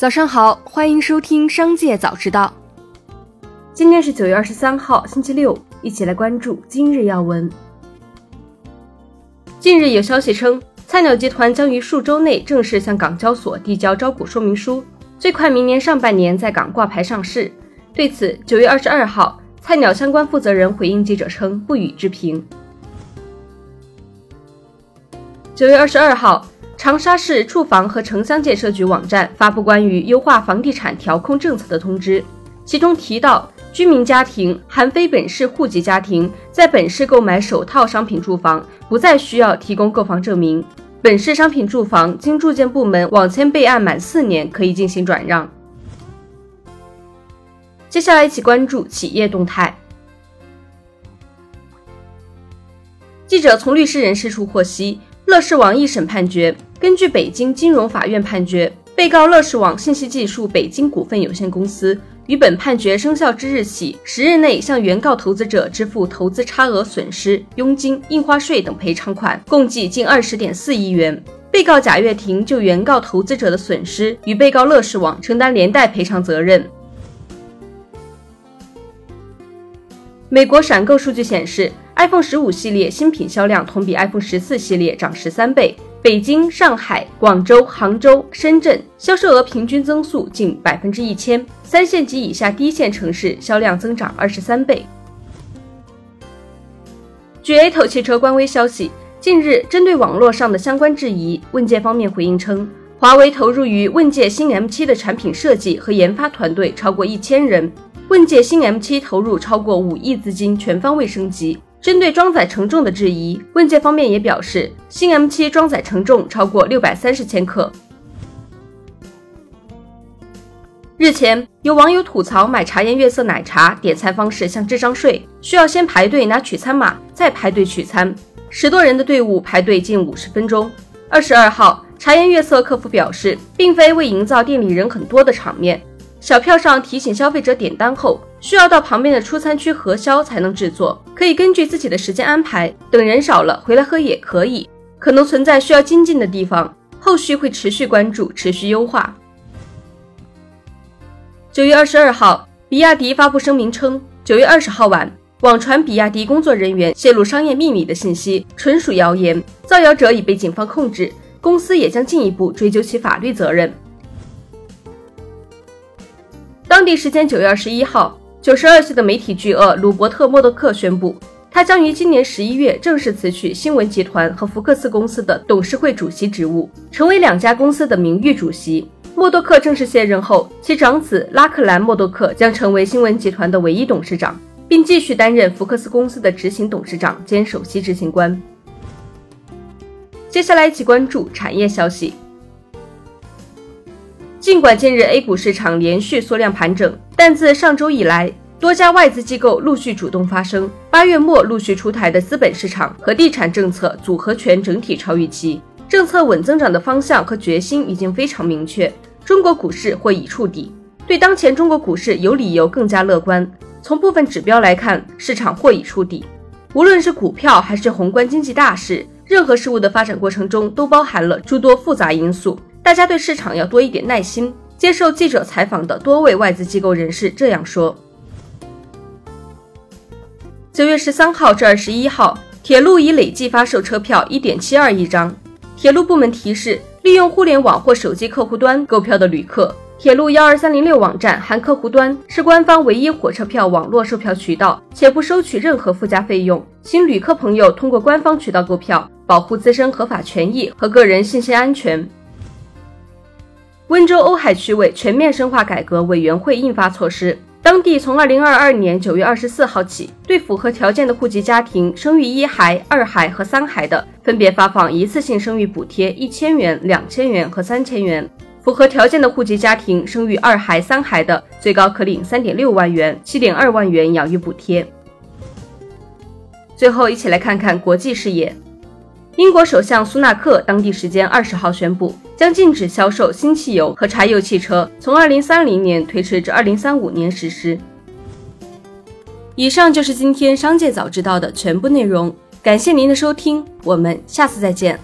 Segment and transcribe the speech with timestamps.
[0.00, 2.50] 早上好，欢迎收听《商界早知道》。
[3.74, 7.50] 今天是九月二十三号，星期六，一起来关注今日要闻。
[9.58, 14.82] 近日有消息称，菜鸟集团将于数周内正式向港交所递交招股说明书，
[15.18, 17.52] 最快明年上半年在港挂牌上市。
[17.92, 22.42] 对此，九月二十二号，菜鸟相关负责人回应记者称不予置评。
[25.54, 26.46] 九月二十二号。
[26.80, 32.24] 长沙市住房和城乡建设局网站发布关于优化房地产调控政策的通知，
[32.64, 40.64] 其中提到，居民家庭含非本市户籍家庭在本市购买首套商品住房，不再需要提供购房证明。
[41.02, 45.46] 本市商品住房经住建部门网签备案满四年，可以进行转让。
[47.90, 49.76] 接下来一起关注企业动态。
[53.26, 56.56] 记者从律师人士处获悉，乐视网一审判决。
[56.80, 71.22] 根据北京金融法院判决，被告乐视网信息技术北京股份有限公司于本判决生效之日起十日内向原告投资者支付投资差额损失、佣金、印花税等赔偿款，共计近二十点四亿元。
[71.50, 76.64] 被告贾跃亭就原告投资者的损失与被告乐视网承担连带赔偿责任。
[80.32, 85.74] 美国闪购数据显示，iPhone 十五系列新品销量同比 iPhone 十四系列涨十三倍。
[86.00, 94.86] 北京、上海、广州、杭州、深圳销售额平均增速近百分之一千，三线及以下第一线城市销量增长二十三倍。
[97.42, 102.70] 据 A 头汽车官微消息，近日针对网络上的相关质疑，问界方面回应称，
[103.00, 107.72] 华为投入于问界新 M7 的产品设计和研发团队超过一千人，
[108.08, 111.58] 问界新 M7 投入超过五亿资金，全方位升级。
[111.80, 117.72] 针对装载承重的质疑，问界方面也表示，新 M7 装载承重超过六百三十千克。
[120.98, 128.14] 日前，有网友吐槽买茶颜悦色奶茶点餐方式像智商税，需要先排队拿取餐码，再排队取餐，
[128.50, 130.70] 十多人的队伍排队近五十分钟。
[131.08, 135.78] 二十二号，茶颜悦色客服表示，并非为营造店里人很多的场面。
[136.18, 144.66] 小票上提醒消费者点单后，需要到旁边的出餐区核销才能制作，可以根据自己的时间安排，等人少了回来喝也可以。
[144.98, 149.14] 可能存在需要精进的地方，后续会持续关注，持续优化。
[151.52, 155.10] 九月二十二号，比亚迪发布声明称，九月二十号晚，
[155.42, 163.72] 网传比亚迪工作人员泄露商业秘密的信息，纯属谣言，造谣者已被警方控制，公司也将进一步追究其法律责任。
[166.68, 171.16] 当地时间九月二十一号，九十二岁的媒体巨鳄鲁伯特·默多克宣布，
[171.50, 178.88] 他将于今年十一月正式辞去新闻集团和福克斯公司的董事会主席职务，成为两家公司的名誉主席。
[179.16, 188.40] 默多克正式卸任后，其长子拉克兰·默多克将成为新闻集团的唯一董事长，并继续担任福克斯公司的执行董事长兼首席执行官。
[190.30, 192.14] 接下来一起关注产业消息。
[194.38, 200.70] 尽管近日 A 股市场连续缩量盘整，但自上周以来，多家外资机构陆续主动发声。
[200.88, 208.90] 八月末陆续出台的资本市场和地产政策组合拳整体超预期，政策稳增长的方向和决心已经非常明确。
[209.24, 210.72] 中国股市或已触底，
[211.08, 213.50] 对当前中国股市有理由更加乐观。
[213.82, 216.24] 从部分指标来看，市场或已触底。
[216.72, 222.58] 无论是股票还是宏观经济大势，任何事物的发展过程中都包含了诸多复杂因素。
[222.82, 224.52] 大家对市场要多一点耐心。
[224.76, 227.96] 接受记者采访的多位外资机构人士这样说：
[230.72, 235.32] 九月十三号至二十一号，铁路已累计发售车票一点七二亿张。
[235.76, 246.60] 铁路部门提示，利用互联网或手机客户端购票的旅客，铁路幺二三零六网站含客户端是官方唯一火车票网络售票渠道，且不收取任何附加费用。
[246.82, 252.04] 请旅客朋友通过官方渠道购票，保护自身合法权益和个人信息安全。
[253.86, 268.24] 温州瓯海区委全面深化改革委员会印发措施，当地从二零二二年九月二十四号起，对符合条件的户籍家庭生育一孩、二孩和三孩的，分别发放一次性生育补贴一千元、两千元和三千元；
[268.64, 274.84] 符合条件的户籍家庭生育二孩、三孩的，最高可领三点六万元、七点二万元养育补贴。
[276.76, 278.52] 最后，一起来看看国际视野。
[279.40, 287.78] 英国首相苏纳克当地时间二十号宣布，将禁止销售新汽油和柴油汽车，从二零三零年推迟至二零三五年实施。
[289.54, 292.30] 以上就是今天商界早知道的全部内容，
[292.62, 295.00] 感谢您的收听，我们下次再见。